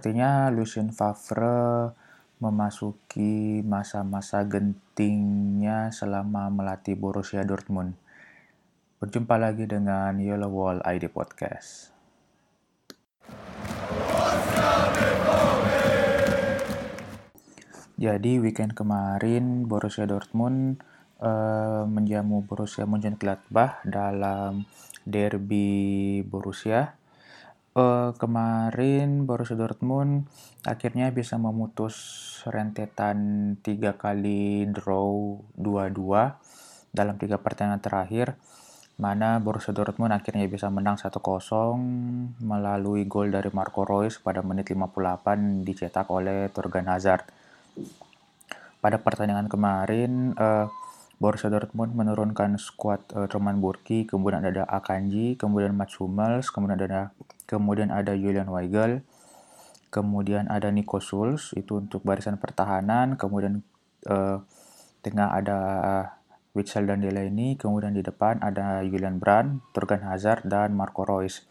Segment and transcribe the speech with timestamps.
[0.00, 1.92] Sepertinya Lucien Favre
[2.40, 8.00] memasuki masa-masa gentingnya selama melatih Borussia Dortmund.
[8.96, 11.92] Berjumpa lagi dengan Yellow Wall ID Podcast.
[18.00, 20.80] Jadi weekend kemarin Borussia Dortmund
[21.20, 24.64] uh, menjamu Borussia Mönchengladbach dalam
[25.04, 26.96] derby Borussia
[27.74, 30.26] uh, kemarin Borussia Dortmund
[30.66, 31.96] akhirnya bisa memutus
[32.48, 38.34] rentetan tiga kali draw 2-2 dalam tiga pertandingan terakhir
[39.00, 41.16] mana Borussia Dortmund akhirnya bisa menang 1-0
[42.44, 47.24] melalui gol dari Marco Reus pada menit 58 dicetak oleh Thorgan Hazard.
[48.80, 50.68] Pada pertandingan kemarin, uh,
[51.20, 57.12] Borussia Dortmund menurunkan skuad uh, Roman Burki, kemudian ada Akanji, kemudian Mats Hummels, kemudian ada
[57.44, 59.04] kemudian ada Julian Weigel,
[59.92, 63.60] kemudian ada Nico Schulz itu untuk barisan pertahanan, kemudian
[64.08, 64.40] uh,
[65.04, 65.58] tengah ada
[66.56, 71.44] Witsel dan Delaney, kemudian di depan ada Julian Brand, Torgan Hazard, dan Marco Reus.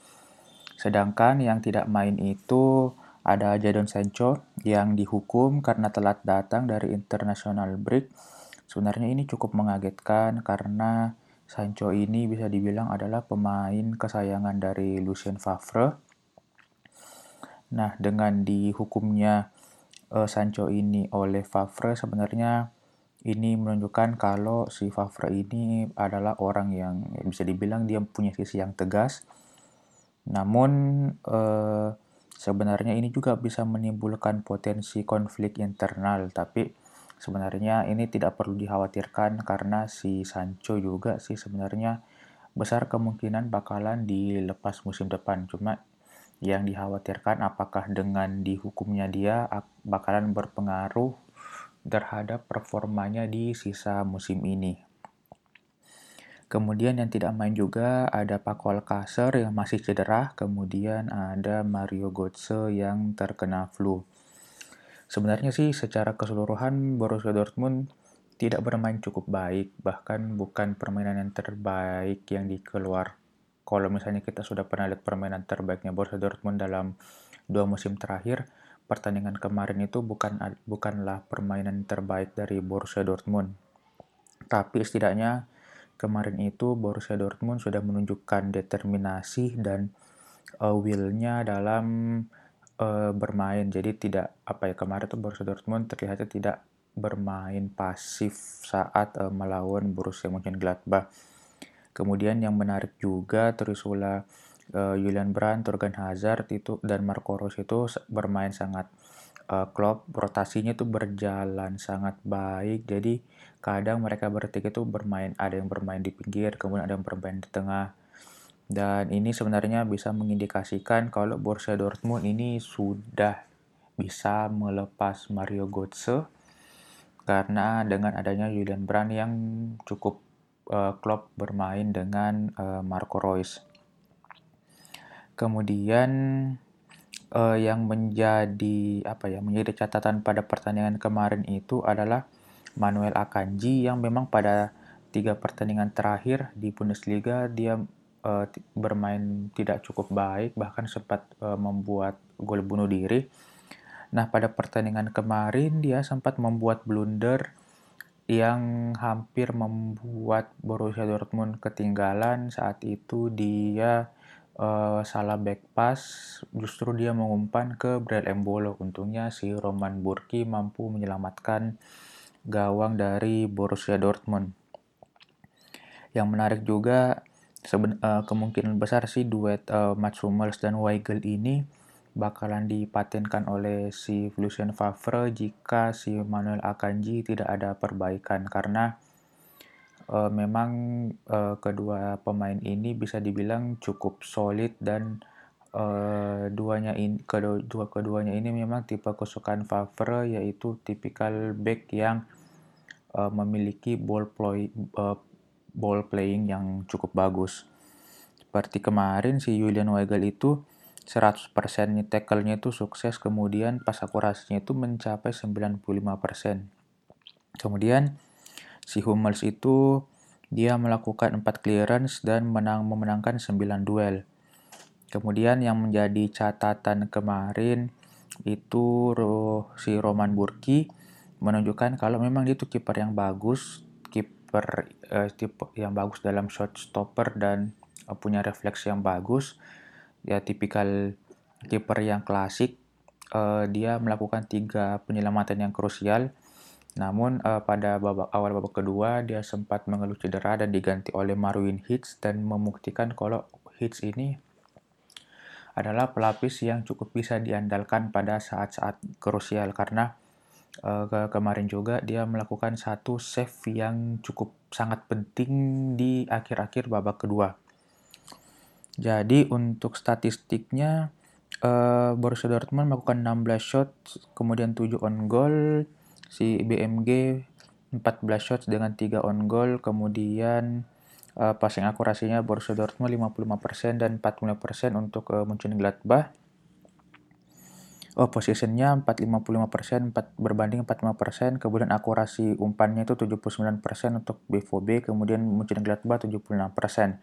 [0.81, 2.89] Sedangkan yang tidak main itu
[3.21, 8.09] ada Jadon Sancho yang dihukum karena telat datang dari international break.
[8.69, 11.17] Sebenarnya ini cukup mengagetkan karena
[11.49, 15.97] Sancho ini bisa dibilang adalah pemain kesayangan dari Lucien Favre.
[17.73, 19.49] Nah, dengan dihukumnya
[20.13, 22.69] uh, Sancho ini oleh Favre sebenarnya
[23.25, 28.61] ini menunjukkan kalau si Favre ini adalah orang yang ya bisa dibilang dia punya sisi
[28.61, 29.25] yang tegas.
[30.29, 30.71] Namun
[31.25, 31.97] uh,
[32.37, 36.69] sebenarnya ini juga bisa menimbulkan potensi konflik internal, tapi
[37.19, 42.01] sebenarnya ini tidak perlu dikhawatirkan karena si Sancho juga sih sebenarnya
[42.57, 45.45] besar kemungkinan bakalan dilepas musim depan.
[45.45, 45.83] Cuma
[46.39, 49.45] yang dikhawatirkan apakah dengan dihukumnya dia
[49.83, 51.13] bakalan berpengaruh
[51.83, 54.89] terhadap performanya di sisa musim ini.
[56.49, 62.73] Kemudian yang tidak main juga ada Paco Alcacer yang masih cedera, kemudian ada Mario Götze
[62.73, 64.01] yang terkena flu.
[65.09, 67.89] Sebenarnya sih secara keseluruhan Borussia Dortmund
[68.37, 73.17] tidak bermain cukup baik, bahkan bukan permainan yang terbaik yang dikeluar.
[73.65, 76.93] Kalau misalnya kita sudah pernah lihat permainan terbaiknya Borussia Dortmund dalam
[77.49, 78.45] dua musim terakhir,
[78.85, 80.37] pertandingan kemarin itu bukan
[80.69, 83.57] bukanlah permainan terbaik dari Borussia Dortmund.
[84.45, 85.49] Tapi setidaknya
[85.97, 89.89] kemarin itu Borussia Dortmund sudah menunjukkan determinasi dan
[90.61, 91.85] uh, will-nya dalam
[92.79, 93.67] uh, bermain.
[93.67, 96.57] Jadi tidak apa ya kemarin tuh Borussia Dortmund terlihatnya tidak
[96.95, 98.35] bermain pasif
[98.65, 101.11] saat uh, melawan Borussia Mönchengladbach.
[101.93, 104.23] Kemudian yang menarik juga Trisula
[104.73, 108.87] uh, Julian Brandt, Torgan Hazard itu dan Marco Reus itu bermain sangat
[109.51, 112.85] uh, klop, rotasinya itu berjalan sangat baik.
[112.87, 113.19] Jadi
[113.59, 117.49] kadang mereka bertiga itu bermain ada yang bermain di pinggir, kemudian ada yang bermain di
[117.51, 117.98] tengah.
[118.69, 123.49] Dan ini sebenarnya bisa mengindikasikan kalau Borussia Dortmund ini sudah
[123.97, 126.29] bisa melepas Mario Götze
[127.25, 129.31] karena dengan adanya Julian Brand yang
[129.89, 130.21] cukup
[130.69, 133.65] uh, klop bermain dengan uh, Marco Reus.
[135.33, 136.09] Kemudian
[137.33, 142.29] uh, yang menjadi apa ya menjadi catatan pada pertandingan kemarin itu adalah
[142.77, 144.77] Manuel Akanji yang memang pada
[145.09, 147.81] tiga pertandingan terakhir di Bundesliga dia
[148.23, 153.27] uh, bermain tidak cukup baik, bahkan sempat uh, membuat gol bunuh diri.
[154.09, 157.53] Nah, pada pertandingan kemarin dia sempat membuat blunder
[158.29, 162.53] yang hampir membuat Borussia Dortmund ketinggalan.
[162.53, 164.13] Saat itu dia
[164.57, 166.01] uh, salah back pass,
[166.53, 168.77] justru dia mengumpan ke Brel Embolo.
[168.77, 171.77] Untungnya si Roman Burki mampu menyelamatkan
[172.45, 174.53] gawang dari Borussia Dortmund.
[176.13, 177.21] Yang menarik juga
[177.69, 181.61] Seben, uh, kemungkinan besar sih duet uh, Mats Hummels dan Weigel ini
[182.17, 188.49] bakalan dipatenkan oleh si Lucien Favre jika si Manuel Akanji tidak ada perbaikan.
[188.49, 188.97] Karena
[190.09, 190.69] uh, memang
[191.29, 195.21] uh, kedua pemain ini bisa dibilang cukup solid dan
[195.77, 202.25] uh, duanya in, kedua, dua keduanya ini memang tipe kesukaan Favre yaitu tipikal back yang
[203.13, 205.13] uh, memiliki ball play uh,
[205.79, 207.63] ball playing yang cukup bagus.
[208.35, 210.61] Seperti kemarin si Julian Weigel itu
[211.07, 211.55] 100%
[212.05, 216.69] tackle-nya itu sukses, kemudian pas akurasinya itu mencapai 95%.
[217.57, 218.19] Kemudian
[218.85, 220.05] si Hummels itu
[220.53, 224.25] dia melakukan 4 clearance dan menang memenangkan 9 duel.
[225.09, 227.89] Kemudian yang menjadi catatan kemarin
[228.45, 229.17] itu
[229.81, 230.89] si Roman Burki
[231.41, 233.81] menunjukkan kalau memang dia itu kiper yang bagus,
[234.49, 237.77] kiper uh, tipe yang bagus dalam shot stopper dan
[238.09, 239.61] uh, punya refleks yang bagus.
[240.25, 241.13] Ya tipikal
[241.69, 242.81] kiper yang klasik.
[243.29, 246.33] Uh, dia melakukan tiga penyelamatan yang krusial.
[246.97, 251.85] Namun uh, pada babak awal babak kedua dia sempat mengeluh cedera dan diganti oleh Marwin
[251.85, 253.45] Hitz dan membuktikan kalau
[253.77, 254.41] Hitz ini
[255.77, 260.17] adalah pelapis yang cukup bisa diandalkan pada saat-saat krusial karena
[260.83, 265.51] uh, ke kemarin juga dia melakukan satu save yang cukup sangat penting
[265.97, 267.57] di akhir-akhir babak kedua.
[268.99, 271.09] Jadi untuk statistiknya
[271.63, 273.89] uh, Borussia Dortmund melakukan 16 shot,
[274.35, 275.87] kemudian 7 on goal,
[276.27, 277.41] si BMG
[277.95, 278.03] 14
[278.43, 280.83] shots dengan 3 on goal, kemudian
[281.39, 286.35] uh, passing akurasinya Borussia Dortmund 55% dan 45% untuk uh, Mönchengladbach.
[288.17, 293.83] Oh, positionnya 455%, 4 berbanding 45%, kemudian akurasi umpannya itu 79%
[294.17, 297.21] untuk BVB, kemudian Mönchengladbach 76%.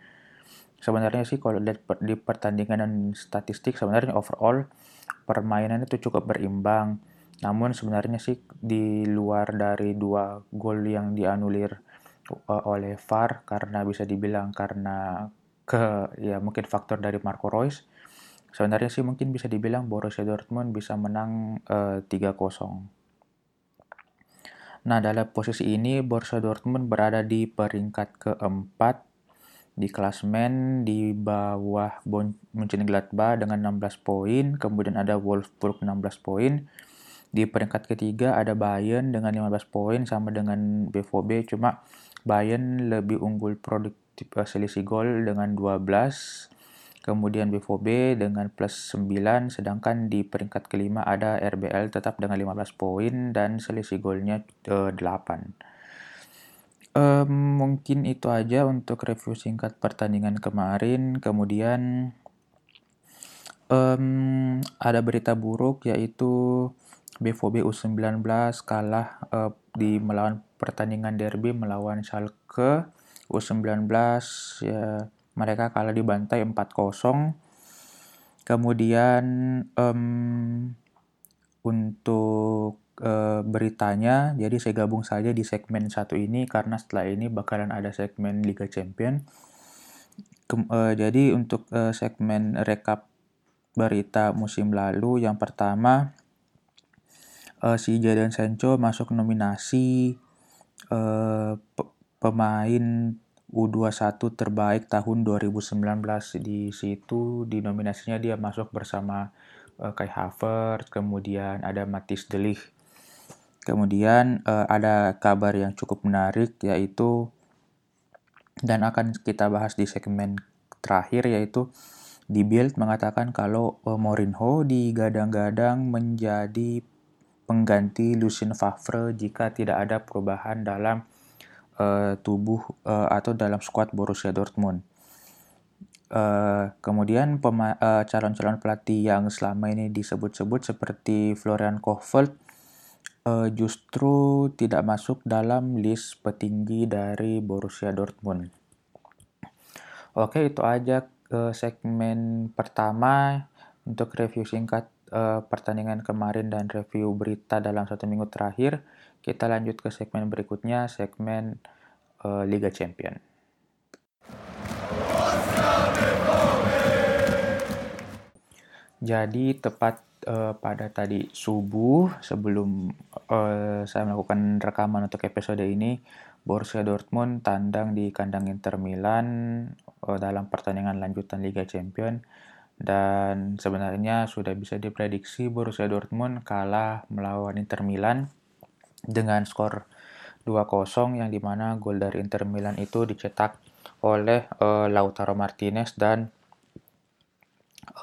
[0.78, 4.70] Sebenarnya sih kalau lihat di pertandingan dan statistik sebenarnya overall
[5.26, 7.02] permainan itu cukup berimbang.
[7.42, 11.82] Namun sebenarnya sih di luar dari dua gol yang dianulir
[12.46, 15.30] oleh VAR karena bisa dibilang karena
[15.66, 17.82] ke ya mungkin faktor dari Marco Reus.
[18.56, 22.88] Sebenarnya sih mungkin bisa dibilang Borussia Dortmund bisa menang uh, 3-0.
[24.88, 29.04] Nah, dalam posisi ini Borussia Dortmund berada di peringkat keempat
[29.76, 32.00] di klasmen di bawah
[32.56, 36.64] Mönchengladbach dengan 16 poin, kemudian ada Wolfsburg 16 poin,
[37.28, 41.84] di peringkat ketiga ada Bayern dengan 15 poin sama dengan BVB cuma
[42.24, 46.55] Bayern lebih unggul produktif uh, selisih gol dengan 12
[47.06, 53.30] kemudian BVB dengan plus 9 sedangkan di peringkat kelima ada RBL tetap dengan 15 poin
[53.30, 55.76] dan selisih golnya uh, 8
[56.96, 61.20] um, mungkin itu aja untuk review singkat pertandingan kemarin.
[61.20, 62.12] Kemudian
[63.68, 66.66] um, ada berita buruk yaitu
[67.20, 68.24] BVB U19
[68.64, 72.88] kalah uh, di melawan pertandingan derby melawan Schalke
[73.28, 73.88] U19
[74.64, 77.36] ya mereka kalah di bantai 4-0
[78.46, 79.24] kemudian
[79.76, 80.72] um,
[81.66, 87.74] untuk uh, beritanya jadi saya gabung saja di segmen satu ini karena setelah ini bakalan
[87.74, 89.26] ada segmen Liga Champion.
[90.46, 93.10] Kem, uh, jadi untuk uh, segmen rekap
[93.74, 96.14] berita musim lalu yang pertama
[97.66, 100.16] uh, si Jadon Sancho masuk nominasi
[100.94, 101.58] uh,
[102.22, 103.18] pemain
[103.56, 105.80] U21 terbaik tahun 2019
[106.44, 109.32] di situ di nominasinya dia masuk bersama
[109.80, 112.60] uh, Kai Havertz kemudian ada Matis Delik
[113.64, 117.32] kemudian uh, ada kabar yang cukup menarik yaitu
[118.60, 120.36] dan akan kita bahas di segmen
[120.84, 121.72] terakhir yaitu
[122.28, 126.84] di Bild mengatakan kalau uh, Mourinho digadang-gadang menjadi
[127.48, 131.06] pengganti Lucien Favre jika tidak ada perubahan dalam
[131.78, 134.84] uh, tubuh uh, atau dalam skuad Borussia Dortmund.
[136.06, 142.46] Uh, kemudian calon-calon uh, pelatih yang selama ini disebut-sebut seperti Florian Kohfeldt
[143.26, 148.54] uh, justru tidak masuk dalam list petinggi dari Borussia Dortmund.
[150.16, 153.44] Oke, itu aja uh, segmen pertama
[153.84, 158.80] untuk review singkat uh, pertandingan kemarin dan review berita dalam satu minggu terakhir,
[159.26, 161.58] kita lanjut ke segmen berikutnya, segmen
[162.22, 163.18] uh, Liga Champion.
[169.02, 169.98] Jadi tepat
[170.30, 172.94] uh, pada tadi subuh sebelum
[173.26, 175.98] uh, saya melakukan rekaman untuk episode ini,
[176.46, 179.26] Borussia Dortmund tandang di kandang Inter Milan
[180.06, 182.22] uh, dalam pertandingan lanjutan Liga Champion
[182.78, 188.30] dan sebenarnya sudah bisa diprediksi Borussia Dortmund kalah melawan Inter Milan
[189.06, 189.86] dengan skor
[190.46, 193.58] 2-0 yang di mana gol dari Inter Milan itu dicetak
[194.02, 196.30] oleh uh, Lautaro Martinez dan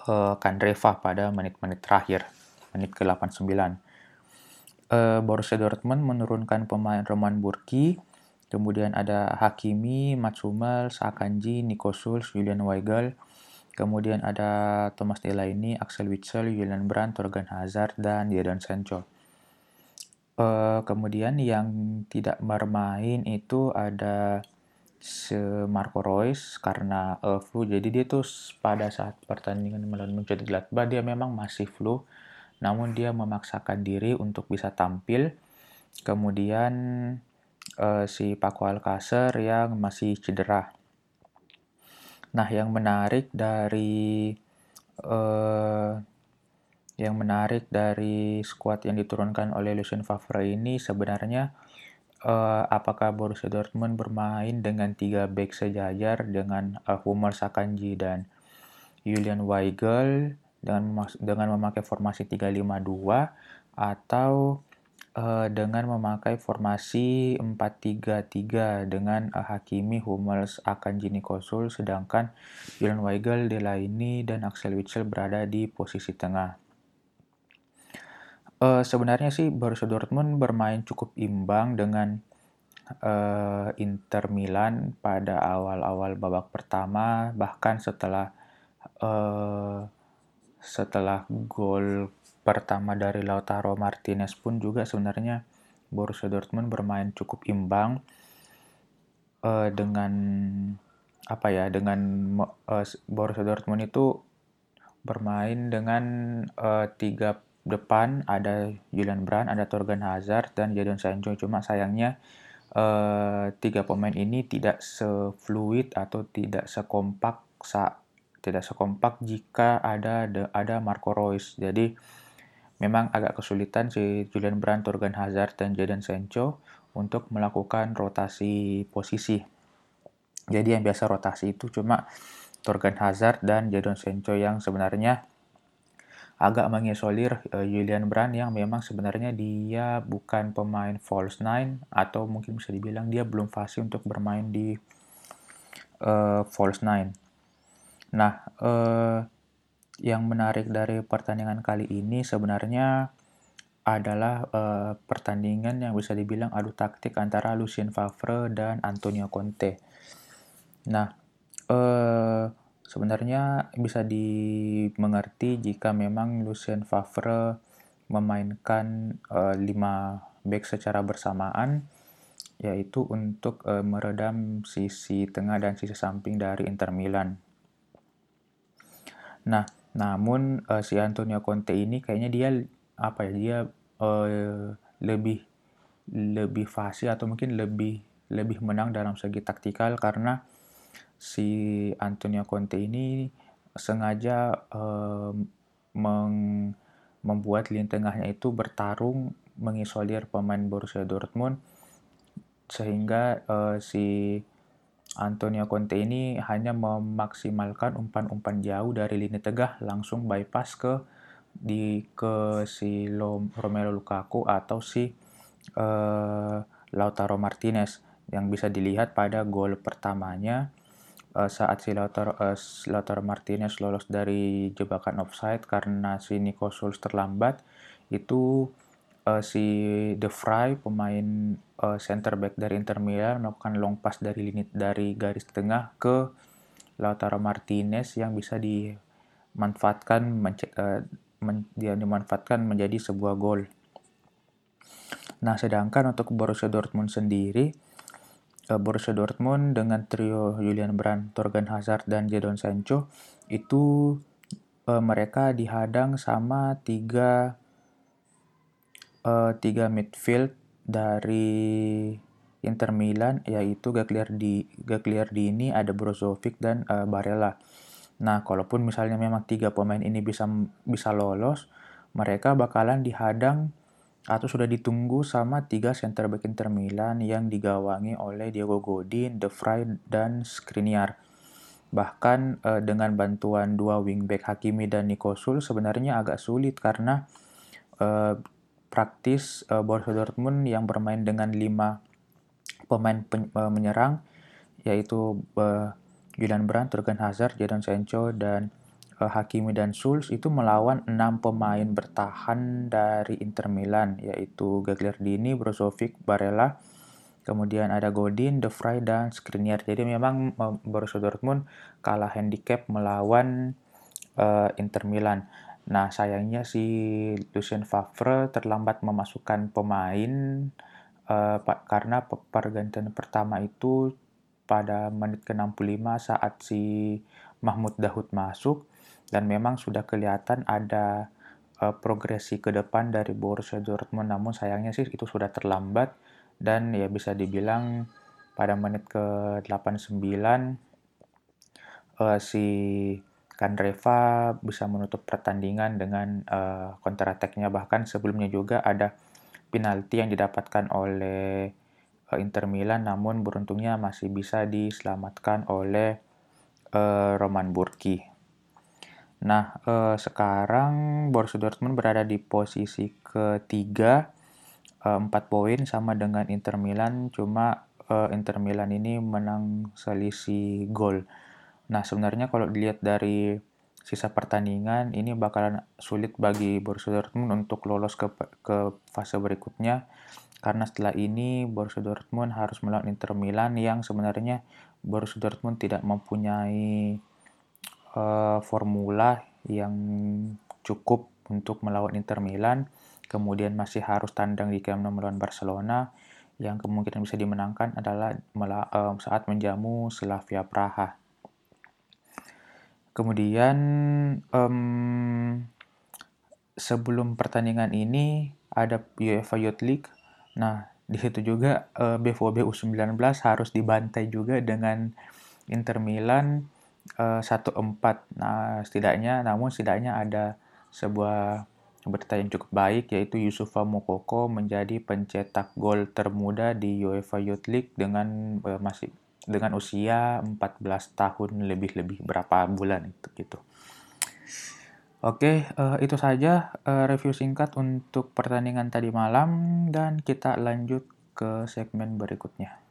[0.10, 2.28] uh, Kandreva pada menit-menit terakhir,
[2.76, 3.52] menit ke-89.
[4.92, 7.96] Uh, Borussia Dortmund menurunkan pemain Roman Burki,
[8.52, 13.16] kemudian ada Hakimi, Mats Hummels, Akanji, Nico Schulz, Julian Weigel,
[13.74, 19.10] Kemudian ada Thomas Delaney, Axel Witsel, Julian Brandt, Torgan Hazard, dan Jadon Sancho.
[20.34, 21.70] Uh, kemudian yang
[22.10, 24.42] tidak bermain itu ada
[25.70, 27.68] Marco Reus karena uh, flu.
[27.68, 28.24] Jadi dia tuh
[28.64, 32.02] pada saat pertandingan melawan Mönchengladbach dia memang masih flu.
[32.64, 35.36] namun dia memaksakan diri untuk bisa tampil.
[36.08, 36.74] Kemudian
[37.76, 40.72] uh, si Paco Alcacer yang masih cedera.
[42.34, 44.34] Nah, yang menarik dari
[45.04, 46.00] uh,
[46.98, 51.50] yang menarik dari skuad yang diturunkan oleh Lucien Favre ini sebenarnya
[52.24, 58.30] uh, apakah Borussia Dortmund bermain dengan tiga back sejajar dengan uh, Hummels, Akanji dan
[59.04, 64.64] Julian Weigel dengan dengan memakai formasi 352 atau
[65.18, 72.32] uh, dengan memakai formasi 433 dengan uh, Hakimi, Hummels, Akanji, Nikosul sedangkan
[72.80, 76.63] Julian Weigel, Delaini dan Axel Witsel berada di posisi tengah.
[78.64, 82.24] Uh, sebenarnya sih Borussia Dortmund bermain cukup imbang dengan
[83.04, 88.32] uh, Inter Milan pada awal-awal babak pertama bahkan setelah
[89.04, 89.84] uh,
[90.64, 92.08] setelah gol
[92.48, 95.44] pertama dari Lautaro Martinez pun juga sebenarnya
[95.92, 98.00] Borussia Dortmund bermain cukup imbang
[99.44, 100.14] uh, dengan
[101.28, 102.00] apa ya dengan
[102.40, 104.24] uh, Borussia Dortmund itu
[105.04, 106.04] bermain dengan
[106.56, 111.32] uh, tiga depan ada Julian Brand, ada Torgan Hazard dan Jadon Sancho.
[111.40, 112.20] Cuma sayangnya
[112.76, 118.04] uh, tiga pemain ini tidak sefluid atau tidak sekompak sa
[118.44, 121.56] tidak sekompak jika ada ada Marco Reus.
[121.56, 121.96] Jadi
[122.84, 126.60] memang agak kesulitan si Julian Brand, Torgan Hazard dan Jadon Sancho
[126.94, 129.40] untuk melakukan rotasi posisi.
[130.44, 132.04] Jadi yang biasa rotasi itu cuma
[132.60, 135.24] Torgan Hazard dan Jadon Sancho yang sebenarnya
[136.44, 142.60] agak mengisolir uh, Julian Brand yang memang sebenarnya dia bukan pemain false nine atau mungkin
[142.60, 144.76] bisa dibilang dia belum fasih untuk bermain di
[146.04, 147.16] uh, false nine.
[148.12, 149.24] Nah, uh,
[150.04, 153.08] yang menarik dari pertandingan kali ini sebenarnya
[153.88, 159.80] adalah uh, pertandingan yang bisa dibilang adu taktik antara Lucien Favre dan Antonio Conte.
[160.92, 161.08] Nah,
[161.72, 162.52] uh,
[162.84, 167.58] Sebenarnya bisa dimengerti jika memang Lucien Favre
[168.12, 171.88] memainkan uh, 5 back secara bersamaan
[172.60, 177.36] yaitu untuk uh, meredam sisi tengah dan sisi samping dari Inter Milan.
[179.50, 182.50] Nah, namun uh, si Antonio Conte ini kayaknya dia
[182.96, 183.58] apa ya dia
[184.00, 184.72] uh,
[185.04, 185.44] lebih
[186.14, 188.00] lebih fasih atau mungkin lebih
[188.32, 190.44] lebih menang dalam segi taktikal karena
[191.18, 193.32] si Antonio Conte ini
[193.74, 194.54] sengaja
[195.94, 196.36] meng,
[197.24, 201.62] membuat lini tengahnya itu bertarung mengisolir pemain Borussia Dortmund
[202.68, 204.40] sehingga uh, si
[205.14, 210.94] Antonio Conte ini hanya memaksimalkan umpan-umpan jauh dari lini tengah langsung bypass ke
[211.54, 213.06] di ke si
[213.54, 215.14] Romelu Lukaku atau si
[215.78, 216.58] uh,
[216.98, 218.02] Lautaro Martinez
[218.34, 220.74] yang bisa dilihat pada gol pertamanya
[221.34, 222.58] uh, saat si Lautaro, uh,
[222.90, 227.62] Lautaro Martinez lolos dari jebakan offside karena si Nico Schulz terlambat,
[228.14, 228.70] itu
[229.26, 229.66] uh, si
[230.18, 235.18] De Vrij pemain uh, center back dari Inter Milan melakukan long pass dari lini dari
[235.18, 236.30] garis tengah ke
[237.02, 240.22] Lautaro Martinez yang bisa dimanfaatkan
[240.78, 241.02] uh,
[241.42, 243.66] men, dimanfaatkan menjadi sebuah gol.
[245.44, 247.76] Nah, sedangkan untuk Borussia Dortmund sendiri
[248.72, 253.12] Borussia Dortmund dengan trio Julian Brand, Torgan Hazard, dan Jadon Sancho
[253.52, 254.16] itu
[254.88, 257.60] uh, mereka dihadang sama tiga
[259.28, 260.56] uh, tiga midfield
[260.88, 262.16] dari
[262.64, 267.60] Inter Milan yaitu Gagliardi Gagliardi ini ada Brozovic dan uh, Barella.
[268.24, 270.48] Nah, kalaupun misalnya memang tiga pemain ini bisa
[270.88, 271.68] bisa lolos,
[272.16, 273.76] mereka bakalan dihadang
[274.24, 279.52] atau sudah ditunggu sama tiga center back Inter Milan yang digawangi oleh Diego Godin, De
[279.52, 281.20] Vrij, dan Skriniar.
[281.92, 287.28] Bahkan eh, dengan bantuan dua wingback Hakimi dan Nico Sul sebenarnya agak sulit karena
[288.00, 288.40] eh,
[288.88, 292.00] praktis eh, Borussia Dortmund yang bermain dengan lima
[292.88, 294.24] pemain pen, eh, menyerang
[294.88, 295.92] yaitu eh,
[296.40, 298.74] Julian Brandt, Jurgen Hazard, Jadon Sancho, dan
[299.30, 306.80] Hakimi dan Schulz itu melawan enam pemain bertahan dari Inter Milan yaitu Gagliardini, Brozovic, Barella,
[307.44, 309.84] kemudian ada Godin, De Vrij dan Skriniar.
[309.84, 311.68] Jadi memang uh, Borussia Dortmund
[312.00, 313.76] kalah handicap melawan
[314.40, 315.48] uh, Inter Milan.
[315.84, 316.84] Nah sayangnya si
[317.52, 320.32] Lucien Favre terlambat memasukkan pemain
[321.28, 324.16] uh, karena pergantian pertama itu
[324.64, 326.82] pada menit ke-65 saat si
[327.60, 328.88] Mahmud Dahoud masuk
[329.34, 331.34] dan memang sudah kelihatan ada
[331.82, 334.30] uh, progresi ke depan dari Borussia Dortmund.
[334.30, 336.14] Namun sayangnya sih itu sudah terlambat.
[336.62, 338.06] Dan ya bisa dibilang
[338.54, 339.26] pada menit ke
[339.66, 340.22] 89
[342.22, 342.68] uh, si
[343.58, 349.18] Kandreva bisa menutup pertandingan dengan uh, counter attack-nya bahkan sebelumnya juga ada
[349.74, 351.74] penalti yang didapatkan oleh
[352.30, 353.10] uh, Inter Milan.
[353.10, 356.22] Namun beruntungnya masih bisa diselamatkan oleh
[356.94, 358.33] uh, Roman Burki.
[359.44, 364.32] Nah, uh, sekarang Borussia Dortmund berada di posisi ketiga,
[365.04, 371.28] uh, 4 poin sama dengan Inter Milan, cuma uh, Inter Milan ini menang selisih gol.
[371.92, 373.60] Nah, sebenarnya kalau dilihat dari
[374.04, 378.32] sisa pertandingan, ini bakalan sulit bagi Borussia Dortmund untuk lolos ke,
[378.64, 380.08] ke fase berikutnya.
[380.64, 384.64] Karena setelah ini Borussia Dortmund harus melawan Inter Milan yang sebenarnya
[385.04, 387.20] Borussia Dortmund tidak mempunyai
[388.14, 389.94] uh, formula yang
[390.84, 392.88] cukup untuk melawan Inter Milan.
[393.28, 396.14] Kemudian masih harus tandang di Camp Nou melawan Barcelona
[396.62, 398.38] yang kemungkinan bisa dimenangkan adalah
[398.94, 401.18] uh, saat menjamu Slavia Praha.
[403.14, 403.78] Kemudian
[404.50, 404.78] um,
[406.74, 410.10] sebelum pertandingan ini ada UEFA Youth League.
[410.58, 413.14] Nah, di situ juga uh, BVB U19
[413.46, 415.14] harus dibantai juga dengan
[415.70, 416.66] Inter Milan
[417.20, 418.40] eh, 1-4.
[418.40, 420.58] Nah, setidaknya namun setidaknya ada
[420.94, 421.68] sebuah
[422.10, 427.96] berita yang cukup baik yaitu Yusufa Mokoko menjadi pencetak gol termuda di UEFA Youth League
[427.96, 429.12] dengan uh, masih
[429.44, 430.84] dengan usia 14
[431.16, 433.60] tahun lebih-lebih berapa bulan itu gitu.
[435.24, 441.64] Oke, uh, itu saja uh, review singkat untuk pertandingan tadi malam dan kita lanjut ke
[441.72, 442.83] segmen berikutnya.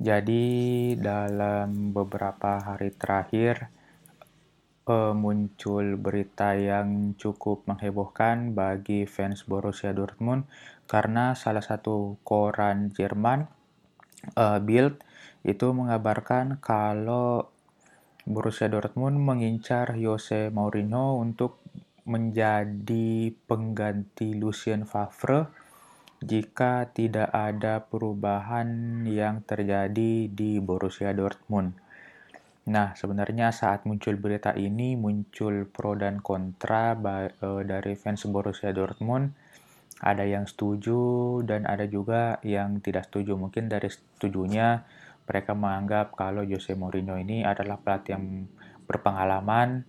[0.00, 3.68] Jadi dalam beberapa hari terakhir
[4.88, 10.48] uh, muncul berita yang cukup menghebohkan bagi fans Borussia Dortmund
[10.88, 13.44] karena salah satu koran Jerman
[14.40, 15.04] uh, Bild
[15.44, 17.52] itu mengabarkan kalau
[18.24, 21.60] Borussia Dortmund mengincar Jose Mourinho untuk
[22.08, 25.59] menjadi pengganti Lucien Favre
[26.20, 31.72] jika tidak ada perubahan yang terjadi di Borussia Dortmund.
[32.68, 39.32] Nah, sebenarnya saat muncul berita ini muncul pro dan kontra eh, dari fans Borussia Dortmund.
[40.00, 43.36] Ada yang setuju dan ada juga yang tidak setuju.
[43.36, 44.84] Mungkin dari setujunya
[45.24, 48.48] mereka menganggap kalau Jose Mourinho ini adalah pelatih yang
[48.88, 49.84] berpengalaman.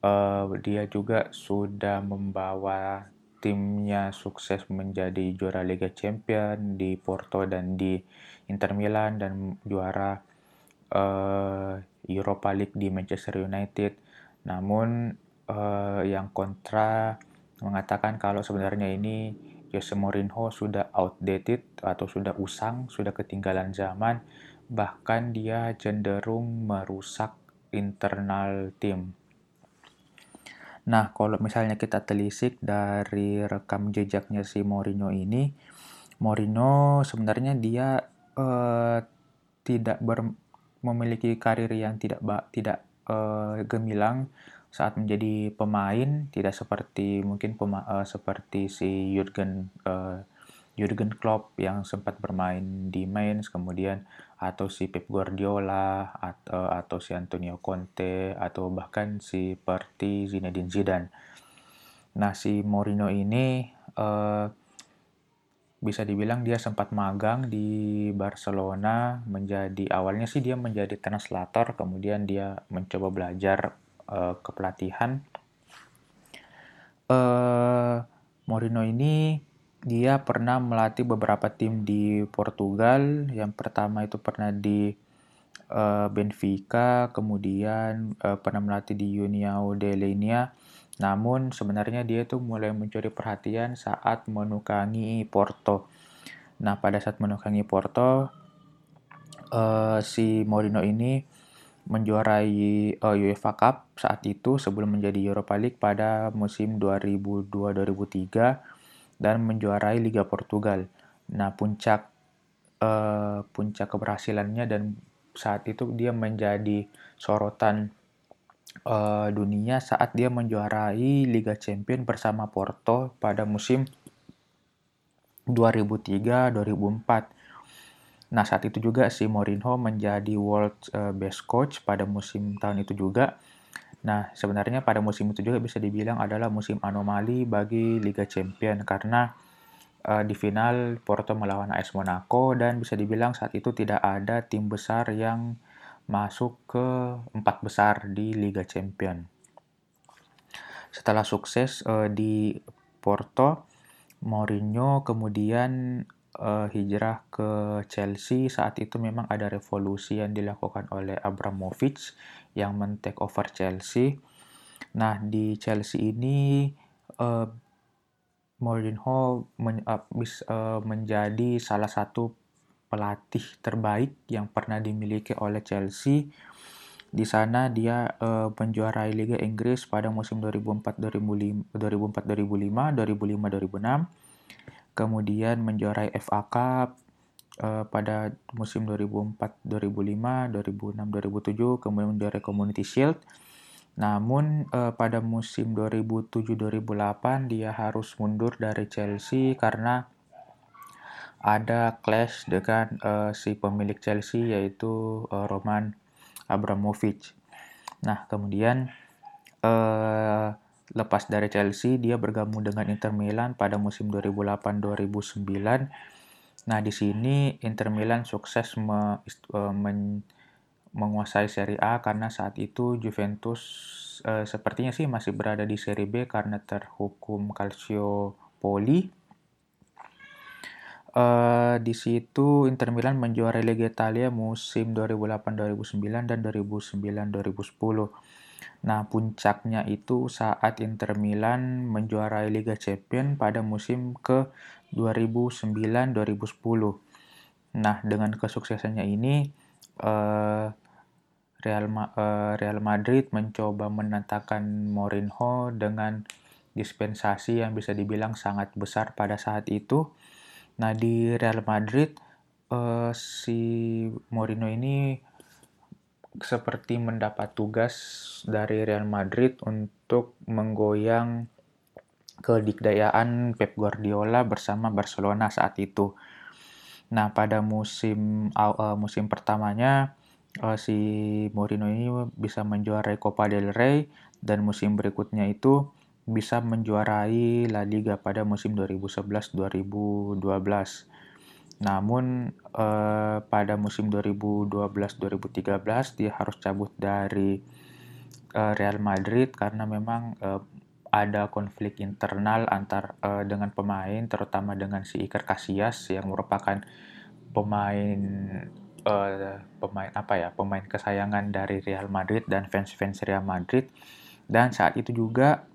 [0.00, 3.04] Uh, dia juga sudah membawa
[3.40, 7.96] timnya sukses menjadi juara Liga Champion di Porto dan di
[8.52, 10.20] Inter Milan dan juara
[10.92, 11.74] uh,
[12.04, 13.96] Europa League di Manchester United.
[14.44, 15.16] Namun
[15.48, 17.16] uh, yang kontra
[17.64, 19.32] mengatakan kalau sebenarnya ini
[19.70, 24.20] Jose Mourinho sudah outdated atau sudah usang, sudah ketinggalan zaman,
[24.66, 27.38] bahkan dia cenderung merusak
[27.70, 29.14] internal tim.
[30.88, 35.52] Nah, kalau misalnya kita telisik dari rekam jejaknya si Mourinho ini,
[36.20, 38.00] Mourinho sebenarnya dia
[38.36, 38.98] uh,
[39.60, 40.32] tidak ber,
[40.80, 42.20] memiliki karir yang tidak
[42.52, 44.32] tidak uh, gemilang
[44.70, 50.22] saat menjadi pemain tidak seperti mungkin pema, uh, seperti si Jurgen uh,
[50.78, 54.06] Jurgen Klopp yang sempat bermain di Mainz kemudian
[54.40, 61.08] atau si Pep Guardiola atau atau si Antonio Conte atau bahkan si seperti Zinedine Zidane.
[62.16, 63.68] Nah si Mourinho ini
[64.00, 64.48] uh,
[65.80, 72.60] bisa dibilang dia sempat magang di Barcelona menjadi awalnya sih dia menjadi translator kemudian dia
[72.68, 75.24] mencoba belajar uh, kepelatihan
[77.08, 78.04] uh,
[78.44, 79.40] Mourinho ini
[79.80, 83.00] dia pernah melatih beberapa tim di Portugal.
[83.32, 84.92] Yang pertama itu pernah di
[85.72, 90.52] uh, Benfica kemudian uh, pernah melatih di União de Lenia
[91.00, 95.88] namun sebenarnya dia tuh mulai mencuri perhatian saat menukangi Porto.
[96.60, 98.28] Nah pada saat menukangi Porto,
[99.48, 101.24] uh, si Mourinho ini
[101.88, 102.52] menjuarai
[103.00, 108.79] uh, UEFA Cup saat itu sebelum menjadi Europa League pada musim 2002-2003
[109.20, 110.88] dan menjuarai Liga Portugal.
[111.30, 112.08] Nah puncak
[112.80, 114.96] uh, puncak keberhasilannya dan
[115.36, 117.94] saat itu dia menjadi sorotan
[118.88, 123.86] uh, dunia saat dia menjuarai Liga Champions bersama Porto pada musim
[125.50, 128.30] 2003-2004.
[128.30, 132.94] Nah, saat itu juga si Mourinho menjadi world uh, best coach pada musim tahun itu
[132.94, 133.34] juga.
[134.00, 139.28] Nah, sebenarnya pada musim itu juga bisa dibilang adalah musim anomali bagi Liga Champion karena
[140.08, 144.72] uh, di final Porto melawan AS Monaco dan bisa dibilang saat itu tidak ada tim
[144.72, 145.60] besar yang
[146.08, 146.86] masuk ke
[147.36, 149.28] empat besar di Liga Champion.
[150.90, 152.56] Setelah sukses uh, di
[153.04, 153.68] Porto,
[154.24, 156.02] Mourinho kemudian
[156.40, 158.48] uh, hijrah ke Chelsea.
[158.48, 162.16] Saat itu memang ada revolusi yang dilakukan oleh Abramovich
[162.56, 164.16] yang men-take over Chelsea.
[164.96, 166.66] Nah, di Chelsea ini
[167.20, 167.46] uh,
[168.60, 172.34] Mourinho men, uh, menjadi salah satu
[172.90, 176.26] pelatih terbaik yang pernah dimiliki oleh Chelsea.
[177.10, 184.29] Di sana dia uh, menjuarai Liga Inggris pada musim 2004-2005, 2004-2005, 2005-2006.
[185.00, 187.00] Kemudian menjuarai FA Cup,
[187.64, 193.16] uh, pada musim 2004, 2005, 2006, 2007, kemudian menjuarai Community Shield.
[193.96, 200.04] Namun uh, pada musim 2007-2008 dia harus mundur dari Chelsea karena
[201.40, 205.96] ada clash dengan uh, si pemilik Chelsea yaitu uh, Roman
[206.48, 207.32] Abramovich.
[208.04, 208.92] Nah, kemudian
[209.64, 210.56] uh,
[210.90, 215.90] lepas dari Chelsea dia bergabung dengan Inter Milan pada musim 2008-2009
[216.68, 219.24] Nah, di sini Inter Milan sukses me,
[219.56, 220.20] uh, men,
[220.92, 223.62] menguasai Serie A karena saat itu Juventus
[224.26, 229.08] uh, sepertinya sih masih berada di Serie B karena terhukum Calciopoli.
[231.10, 238.38] Uh, di situ Inter Milan menjuarai Liga Italia musim 2008-2009 dan 2009-2010.
[238.80, 244.48] Nah, puncaknya itu saat Inter Milan menjuarai Liga Champions pada musim ke
[244.96, 246.16] 2009-2010.
[247.76, 249.52] Nah, dengan kesuksesannya ini
[250.00, 250.72] uh,
[251.60, 256.24] Real, uh, Real Madrid mencoba menantangkan Mourinho dengan
[256.72, 260.08] dispensasi yang bisa dibilang sangat besar pada saat itu.
[260.80, 262.16] Nah, di Real Madrid
[262.72, 263.60] uh, si
[264.32, 265.20] Mourinho ini
[266.38, 267.94] seperti mendapat tugas
[268.46, 271.50] dari Real Madrid untuk menggoyang
[272.40, 276.14] kedikdayaan Pep Guardiola bersama Barcelona saat itu.
[277.10, 280.14] Nah, pada musim uh, musim pertamanya
[280.62, 280.94] uh, si
[281.50, 282.06] Mourinho ini
[282.38, 284.06] bisa menjuarai Copa del Rey
[284.38, 285.90] dan musim berikutnya itu
[286.30, 291.09] bisa menjuarai La Liga pada musim 2011-2012.
[291.80, 297.60] Namun eh, pada musim 2012-2013 dia harus cabut dari
[298.52, 300.60] eh, Real Madrid karena memang eh,
[301.10, 306.78] ada konflik internal antar eh, dengan pemain terutama dengan si Iker Casillas yang merupakan
[307.50, 308.20] pemain
[309.04, 313.88] uh, pemain apa ya pemain kesayangan dari Real Madrid dan fans-fans Real Madrid.
[314.50, 315.69] Dan saat itu juga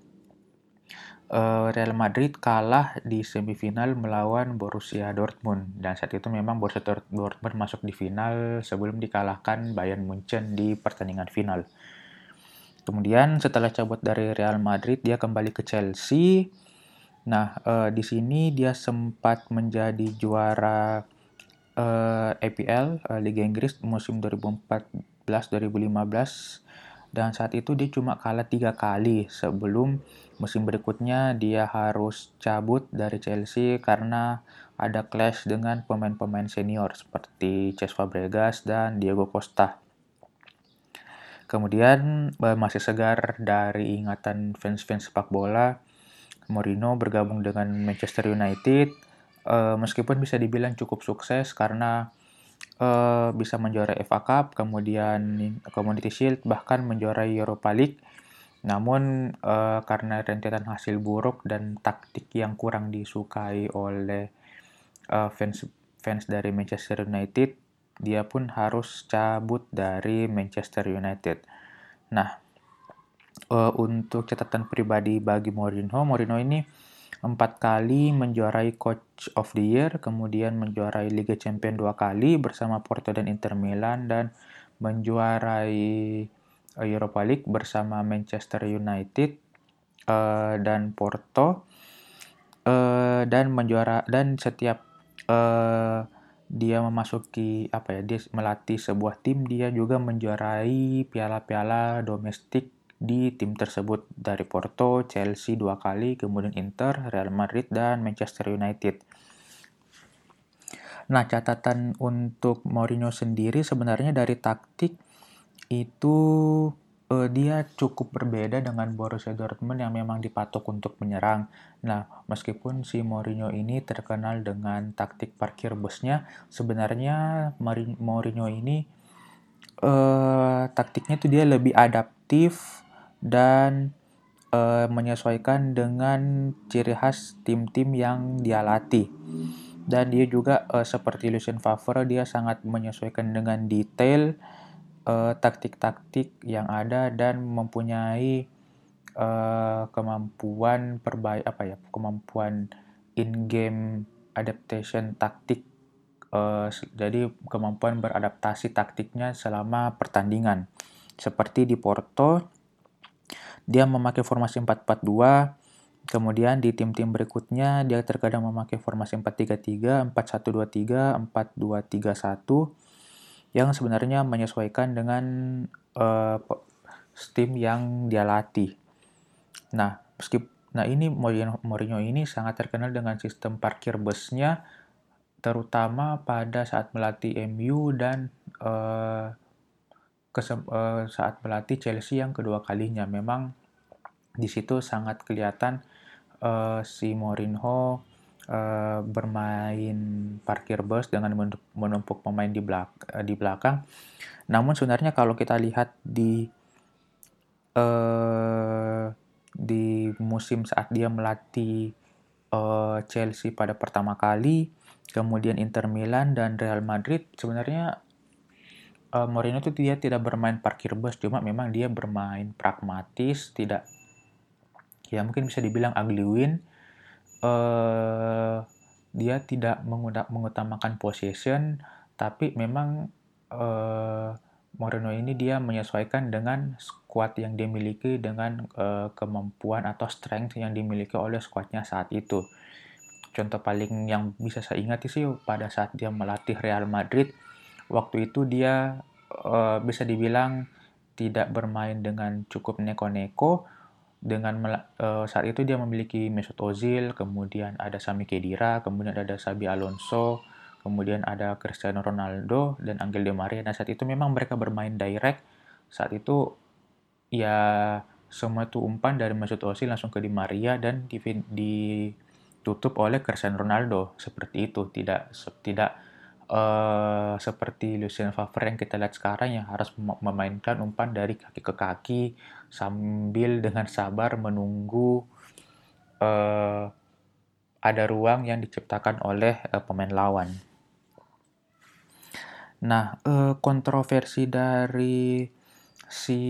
[1.26, 7.82] Real Madrid kalah di semifinal melawan Borussia Dortmund dan saat itu memang Borussia Dortmund masuk
[7.82, 11.66] di final sebelum dikalahkan Bayern Munchen di pertandingan final.
[12.86, 16.46] Kemudian setelah cabut dari Real Madrid dia kembali ke Chelsea.
[17.26, 21.02] Nah, uh, di sini dia sempat menjadi juara
[21.74, 25.26] eh, APL uh, Liga Inggris musim 2014-2015
[27.10, 29.98] dan saat itu dia cuma kalah tiga kali sebelum
[30.36, 34.44] musim berikutnya dia harus cabut dari Chelsea karena
[34.76, 39.80] ada clash dengan pemain-pemain senior seperti Cesc Fabregas dan Diego Costa.
[41.46, 45.78] Kemudian masih segar dari ingatan fans-fans sepak bola,
[46.50, 48.90] Mourinho bergabung dengan Manchester United.
[49.46, 52.10] Uh, meskipun bisa dibilang cukup sukses karena
[52.82, 55.38] uh, bisa menjuarai FA Cup, kemudian
[55.70, 58.02] Community Shield, bahkan menjuarai Europa League.
[58.66, 64.34] Namun uh, karena rentetan hasil buruk dan taktik yang kurang disukai oleh
[65.06, 65.62] uh, fans
[66.02, 67.54] fans dari Manchester United,
[68.02, 71.46] dia pun harus cabut dari Manchester United.
[72.10, 72.42] Nah,
[73.54, 76.62] uh, untuk catatan pribadi bagi Mourinho, Mourinho ini
[77.22, 83.14] empat kali menjuarai Coach of the Year, kemudian menjuarai Liga Champions dua kali bersama Porto
[83.14, 84.34] dan Inter Milan, dan
[84.82, 86.28] menjuarai
[86.84, 89.40] Europa League bersama Manchester United
[90.10, 91.64] uh, dan Porto,
[92.68, 94.84] uh, dan menjuara dan setiap
[95.30, 96.04] uh,
[96.46, 103.52] dia memasuki apa ya dia melatih sebuah tim dia juga menjuarai piala-piala domestik di tim
[103.52, 109.04] tersebut dari Porto, Chelsea dua kali, kemudian Inter, Real Madrid, dan Manchester United.
[111.06, 114.96] Nah, catatan untuk Mourinho sendiri sebenarnya dari taktik
[115.68, 116.18] itu
[117.10, 121.50] uh, dia cukup berbeda dengan Borussia Dortmund yang memang dipatok untuk menyerang.
[121.82, 127.50] Nah, meskipun si Mourinho ini terkenal dengan taktik parkir busnya, sebenarnya
[127.98, 128.86] Mourinho ini
[129.82, 132.82] uh, taktiknya itu dia lebih adaptif
[133.22, 133.94] dan
[134.50, 139.08] uh, menyesuaikan dengan ciri khas tim-tim yang dia latih
[139.86, 144.34] dan dia juga uh, seperti Lucien Favre dia sangat menyesuaikan dengan detail
[145.06, 148.50] eh, taktik-taktik yang ada dan mempunyai
[149.16, 152.68] uh, kemampuan perbaik apa ya kemampuan
[153.16, 154.04] in game
[154.36, 155.64] adaptation taktik
[156.34, 160.68] uh, jadi kemampuan beradaptasi taktiknya selama pertandingan.
[161.16, 162.52] Seperti di Porto
[163.66, 165.66] dia memakai formasi 442
[166.06, 172.85] Kemudian di tim-tim berikutnya dia terkadang memakai formasi 4-3-3, 4-1-2-3, 4-2-3-1
[173.56, 175.24] yang sebenarnya menyesuaikan dengan
[175.96, 176.36] uh,
[177.32, 178.76] tim yang dia latih.
[179.72, 184.60] Nah, meskipun nah ini Mourinho ini sangat terkenal dengan sistem parkir busnya
[185.40, 188.28] terutama pada saat melatih MU dan
[188.60, 189.32] uh,
[190.36, 193.08] uh, saat melatih Chelsea yang kedua kalinya.
[193.08, 193.56] Memang
[194.36, 195.80] di situ sangat kelihatan
[196.44, 198.04] uh, si Mourinho
[198.50, 199.98] uh, bermain
[200.42, 201.34] parkir bus dengan
[201.74, 203.82] menumpuk pemain di, belak uh, di belakang.
[204.50, 206.46] Namun sebenarnya kalau kita lihat di
[207.74, 209.10] uh,
[209.56, 211.96] di musim saat dia melatih
[212.52, 214.70] uh, Chelsea pada pertama kali,
[215.10, 218.04] kemudian Inter Milan dan Real Madrid, sebenarnya
[219.16, 223.88] uh, Mourinho itu dia tidak bermain parkir bus, cuma memang dia bermain pragmatis, tidak
[225.06, 226.52] ya mungkin bisa dibilang ugly win
[227.42, 228.64] uh,
[229.16, 229.80] dia tidak
[230.28, 231.80] mengutamakan possession
[232.16, 233.08] tapi memang
[233.52, 234.36] uh,
[234.76, 241.16] Mourinho ini dia menyesuaikan dengan squad yang dimiliki dengan uh, kemampuan atau strength yang dimiliki
[241.16, 242.44] oleh squadnya saat itu.
[243.32, 247.32] Contoh paling yang bisa saya ingat sih pada saat dia melatih Real Madrid,
[247.88, 249.00] waktu itu dia
[249.32, 250.68] uh, bisa dibilang
[251.16, 253.64] tidak bermain dengan cukup neko-neko,
[254.26, 254.58] dengan
[254.98, 260.42] uh, saat itu dia memiliki Mesut Ozil, kemudian ada Sami Khedira, kemudian ada Sabi Alonso,
[260.82, 263.62] kemudian ada Cristiano Ronaldo dan Angel Di Maria.
[263.62, 265.46] Nah saat itu memang mereka bermain direct.
[265.86, 266.58] Saat itu
[267.30, 273.62] ya semua itu umpan dari Mesut Ozil langsung ke Di Maria dan ditutup oleh Cristiano
[273.62, 274.90] Ronaldo seperti itu.
[274.90, 275.30] Tidak
[275.62, 276.05] tidak
[276.50, 281.72] uh, seperti Lucien Favre yang kita lihat sekarang yang harus memainkan umpan dari kaki ke
[281.74, 282.22] kaki
[282.70, 285.26] sambil dengan sabar menunggu
[286.22, 286.90] uh,
[287.82, 290.50] ada ruang yang diciptakan oleh uh, pemain lawan.
[292.82, 295.46] Nah, uh, kontroversi dari
[296.06, 296.40] si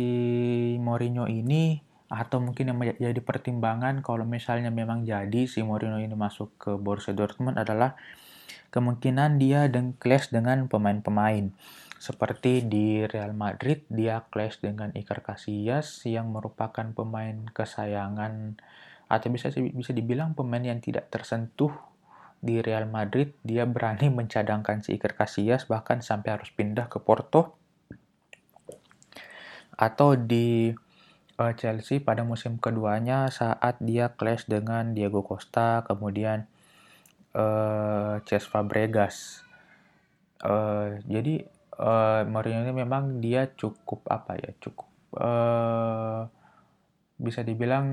[0.77, 6.55] Mourinho ini atau mungkin yang menjadi pertimbangan kalau misalnya memang jadi si Mourinho ini masuk
[6.55, 7.99] ke Borussia Dortmund adalah
[8.77, 11.57] kemungkinan dia dan clash dengan pemain-pemain.
[11.97, 18.61] Seperti di Real Madrid, dia clash dengan Iker Casillas yang merupakan pemain kesayangan
[19.09, 21.73] atau bisa bisa dibilang pemain yang tidak tersentuh
[22.45, 23.33] di Real Madrid.
[23.41, 27.57] Dia berani mencadangkan si Iker Casillas bahkan sampai harus pindah ke Porto.
[29.73, 30.77] Atau di
[31.41, 36.45] uh, Chelsea pada musim keduanya saat dia clash dengan Diego Costa, kemudian
[37.37, 39.45] uh, Cesc Fabregas.
[40.41, 41.45] Uh, jadi
[41.81, 46.29] uh, Mourinho ini memang dia cukup apa ya cukup uh,
[47.17, 47.89] bisa dibilang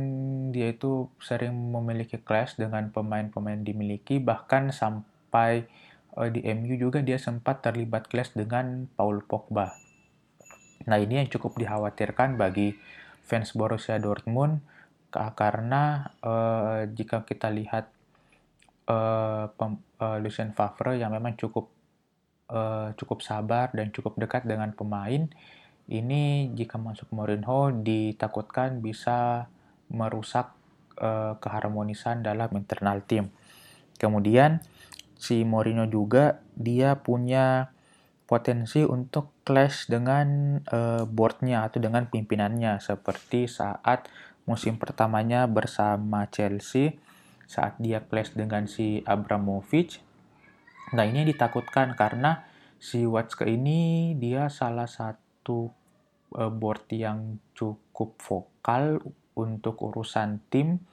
[0.51, 5.63] dia itu sering memiliki clash dengan pemain-pemain dimiliki bahkan sampai
[6.19, 9.71] uh, di MU juga dia sempat terlibat clash dengan Paul Pogba.
[10.83, 12.75] Nah ini yang cukup dikhawatirkan bagi
[13.23, 14.59] fans Borussia Dortmund
[15.13, 17.92] karena uh, jika kita lihat
[18.87, 21.71] uh, uh, Lucien Favre yang memang cukup
[22.51, 25.29] uh, cukup sabar dan cukup dekat dengan pemain,
[25.87, 29.47] ini jika masuk Mourinho ditakutkan bisa
[29.91, 30.55] merusak
[30.99, 33.29] uh, keharmonisan dalam internal tim.
[33.99, 34.63] Kemudian
[35.19, 37.71] si Mourinho juga dia punya
[38.23, 44.07] potensi untuk clash dengan uh, boardnya atau dengan pimpinannya seperti saat
[44.47, 46.95] musim pertamanya bersama Chelsea
[47.45, 49.99] saat dia clash dengan si Abramovich.
[50.93, 52.45] Nah ini ditakutkan karena
[52.77, 55.71] si Watske ini dia salah satu
[56.35, 58.99] uh, board yang cukup vokal
[59.33, 60.83] untuk urusan tim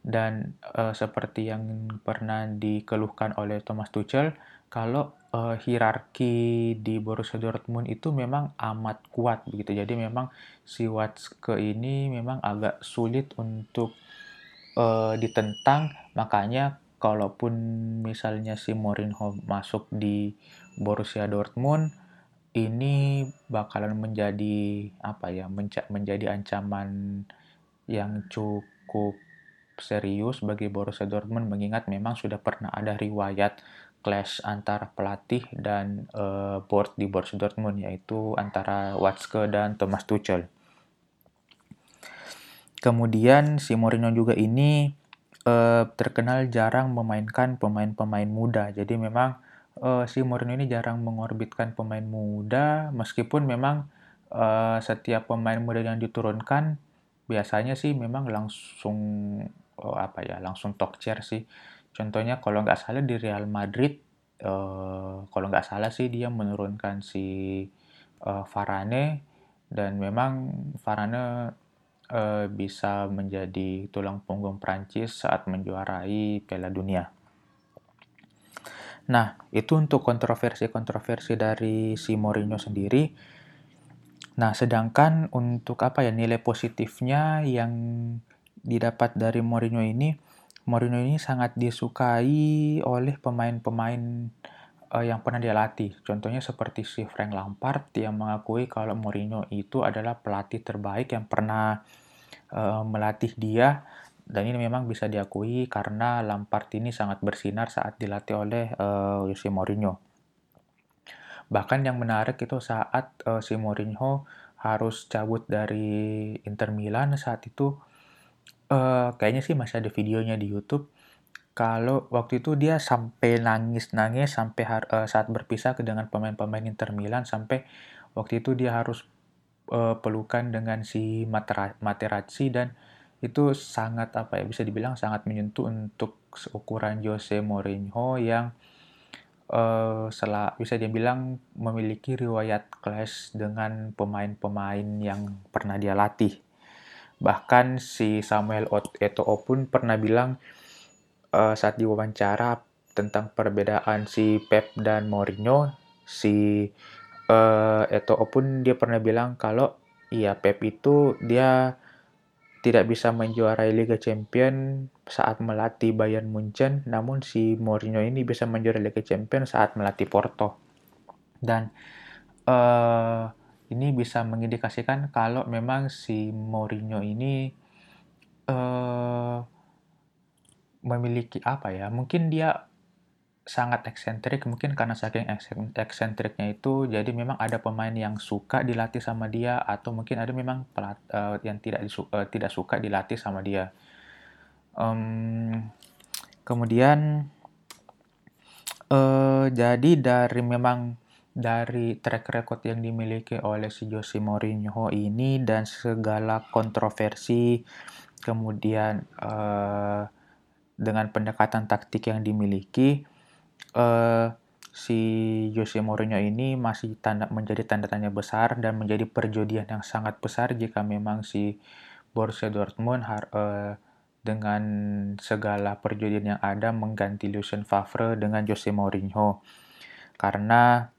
[0.00, 4.32] dan uh, seperti yang pernah dikeluhkan oleh Thomas Tuchel
[4.72, 9.74] kalau uh, hierarki di Borussia Dortmund itu memang amat kuat begitu.
[9.74, 10.30] Jadi memang
[10.62, 13.92] si Watzke ini memang agak sulit untuk
[14.76, 15.94] uh, ditentang.
[16.14, 17.54] Makanya kalaupun
[18.04, 20.36] misalnya si Mourinho masuk di
[20.76, 21.96] Borussia Dortmund
[22.52, 25.46] ini bakalan menjadi apa ya
[25.88, 27.22] menjadi ancaman
[27.86, 29.14] yang cukup
[29.80, 33.62] serius bagi Borussia Dortmund mengingat memang sudah pernah ada riwayat
[34.00, 40.48] clash antara pelatih dan uh, board di Borussia Dortmund yaitu antara Watzke dan Thomas Tuchel.
[42.80, 44.88] Kemudian si Mourinho juga ini
[45.44, 48.72] uh, terkenal jarang memainkan pemain-pemain muda.
[48.72, 49.36] Jadi memang
[49.84, 52.88] uh, si Mourinho ini jarang mengorbitkan pemain muda.
[52.96, 53.84] Meskipun memang
[54.32, 56.80] uh, setiap pemain muda yang diturunkan
[57.30, 58.98] biasanya sih memang langsung
[59.78, 61.44] oh, apa ya langsung talk chair sih.
[61.92, 64.00] Contohnya kalau nggak salah di Real Madrid,
[64.40, 67.60] uh, kalau nggak salah sih dia menurunkan si
[68.24, 69.28] uh, Varane.
[69.70, 70.50] Dan memang
[70.82, 71.54] Varane
[72.10, 77.08] uh, bisa menjadi tulang punggung Prancis saat menjuarai Piala Dunia.
[79.10, 83.10] Nah, itu untuk kontroversi-kontroversi dari si Mourinho sendiri.
[84.38, 87.72] Nah, sedangkan untuk apa ya nilai positifnya yang
[88.62, 90.14] didapat dari Mourinho ini,
[90.70, 94.30] Mourinho ini sangat disukai oleh pemain-pemain
[94.94, 95.90] uh, yang pernah dia latih.
[96.06, 101.82] Contohnya seperti si Frank Lampard yang mengakui kalau Mourinho itu adalah pelatih terbaik yang pernah
[102.54, 103.84] uh, melatih dia
[104.30, 109.50] dan ini memang bisa diakui karena Lampard ini sangat bersinar saat dilatih oleh uh, Jose
[109.50, 109.98] Mourinho.
[111.50, 114.22] Bahkan yang menarik itu saat uh, si Mourinho
[114.62, 117.74] harus cabut dari Inter Milan saat itu
[118.70, 120.86] uh, kayaknya sih masih ada videonya di YouTube.
[121.50, 124.62] Kalau waktu itu dia sampai nangis-nangis sampai
[124.94, 127.66] uh, saat berpisah dengan pemain-pemain Inter Milan sampai
[128.14, 129.10] waktu itu dia harus
[129.70, 131.24] uh, pelukan dengan si
[131.80, 132.74] Materazzi dan
[133.20, 136.16] itu sangat apa ya bisa dibilang sangat menyentuh untuk
[136.56, 138.52] ukuran Jose Mourinho yang
[139.50, 146.38] uh, selah, bisa dibilang memiliki riwayat clash dengan pemain-pemain yang pernah dia latih.
[147.20, 150.40] Bahkan si Samuel Eto'o pun pernah bilang
[151.36, 152.64] uh, saat diwawancara
[152.96, 155.76] tentang perbedaan si Pep dan Mourinho,
[156.08, 156.66] si
[157.30, 159.78] uh, Eto'o pun dia pernah bilang kalau
[160.10, 161.78] iya Pep itu dia
[162.60, 168.84] tidak bisa menjuarai Liga Champion saat melatih Bayern Munchen, namun si Mourinho ini bisa menjuarai
[168.84, 170.60] Liga Champion saat melatih Porto.
[171.40, 171.72] Dan
[172.44, 173.32] uh,
[173.72, 177.48] ini bisa mengindikasikan kalau memang si Mourinho ini
[178.52, 179.40] uh,
[180.84, 181.88] memiliki apa ya?
[181.88, 182.69] Mungkin dia
[183.50, 185.26] sangat eksentrik mungkin karena saking
[185.74, 190.70] eksentriknya itu jadi memang ada pemain yang suka dilatih sama dia atau mungkin ada memang
[190.70, 193.74] pelat, uh, yang tidak disu uh, tidak suka dilatih sama dia.
[194.78, 195.66] Um,
[196.46, 197.26] kemudian
[198.86, 200.94] uh, jadi dari memang
[201.34, 207.66] dari track record yang dimiliki oleh si Jose Mourinho ini dan segala kontroversi
[208.22, 210.06] kemudian uh,
[210.78, 213.09] dengan pendekatan taktik yang dimiliki
[213.74, 214.34] uh,
[214.70, 215.00] si
[215.54, 220.54] Jose Mourinho ini masih tanda menjadi tanda tanya besar dan menjadi perjudian yang sangat besar
[220.54, 221.58] jika memang si
[222.14, 223.74] Borussia Dortmund har, uh,
[224.20, 224.62] dengan
[225.16, 229.40] segala perjudian yang ada mengganti Lucien Favre dengan Jose Mourinho.
[230.20, 230.92] Karena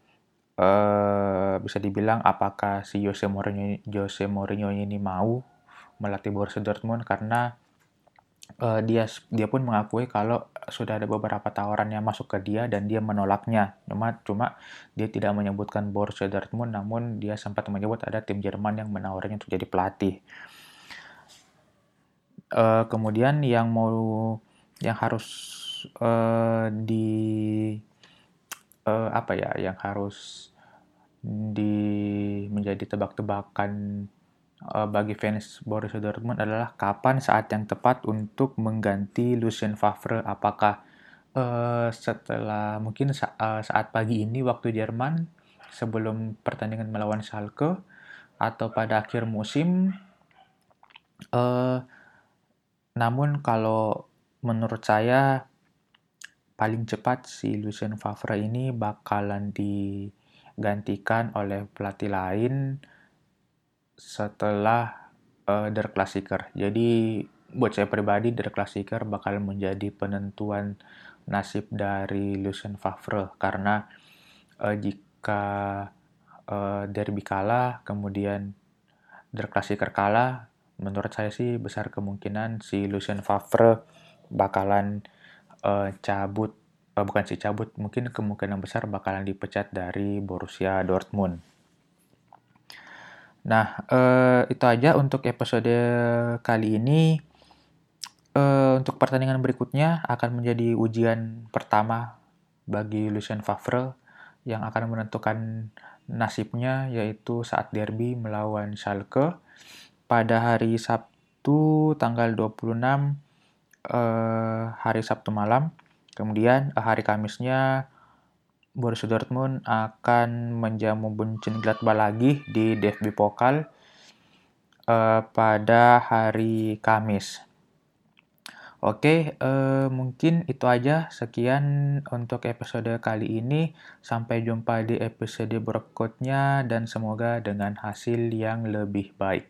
[0.58, 5.46] uh, bisa dibilang apakah si Jose Mourinho, Jose Mourinho ini mau
[6.02, 7.06] melatih Borussia Dortmund?
[7.06, 7.54] Karena
[8.60, 12.90] uh, dia dia pun mengakui kalau sudah ada beberapa tawaran yang masuk ke dia dan
[12.90, 13.80] dia menolaknya.
[13.88, 14.46] Cuma cuma
[14.98, 19.52] dia tidak menyebutkan Borussia Dortmund namun dia sempat menyebut ada tim Jerman yang menawarinya untuk
[19.54, 20.20] jadi pelatih.
[22.52, 24.36] Uh, kemudian yang mau
[24.84, 25.28] yang harus
[26.04, 27.80] uh, di
[28.84, 30.50] uh, apa ya yang harus
[31.24, 31.78] di
[32.50, 34.04] menjadi tebak-tebakan
[34.70, 40.22] uh, bagi fans Borussia Dortmund adalah kapan saat yang tepat untuk mengganti Lucien Favre?
[40.22, 40.86] Apakah
[41.34, 45.26] uh, setelah mungkin sa uh, saat pagi ini waktu Jerman
[45.74, 47.82] sebelum pertandingan melawan Schalke
[48.38, 49.94] atau pada akhir musim?
[51.30, 51.82] Uh,
[52.98, 54.10] namun kalau
[54.42, 55.46] menurut saya
[56.58, 62.78] paling cepat si Lucien Favre ini bakalan digantikan oleh pelatih lain
[64.02, 65.14] setelah
[65.46, 66.50] uh, Der Klassiker.
[66.58, 67.22] Jadi
[67.54, 70.82] buat saya pribadi Der Klassiker bakal menjadi penentuan
[71.30, 73.86] nasib dari Lucien Favre karena
[74.58, 75.44] uh, jika
[76.50, 78.58] uh, derby kalah kemudian
[79.30, 80.50] Der Klassiker kalah
[80.82, 83.86] menurut saya sih besar kemungkinan si Lucien Favre
[84.34, 85.06] bakalan
[85.62, 86.58] uh, cabut
[86.98, 91.51] uh, bukan si cabut mungkin kemungkinan besar bakalan dipecat dari Borussia Dortmund.
[93.42, 95.74] Nah, uh, itu aja untuk episode
[96.46, 97.18] kali ini.
[98.32, 102.22] Uh, untuk pertandingan berikutnya akan menjadi ujian pertama
[102.64, 104.00] bagi Lucien Favre
[104.48, 105.68] yang akan menentukan
[106.10, 109.38] nasibnya yaitu saat derby melawan Schalke
[110.12, 112.76] pada hari Sabtu tanggal 26
[113.88, 115.72] eh, hari Sabtu malam.
[116.12, 117.88] Kemudian eh, hari Kamisnya
[118.72, 121.12] Borussia Dortmund akan menjamu
[121.60, 123.68] Gladbach lagi di DFB Pokal
[124.88, 127.52] eh, pada hari Kamis.
[128.82, 131.06] Oke, eh, mungkin itu aja.
[131.14, 133.78] Sekian untuk episode kali ini.
[134.02, 139.46] Sampai jumpa di episode berikutnya dan semoga dengan hasil yang lebih baik.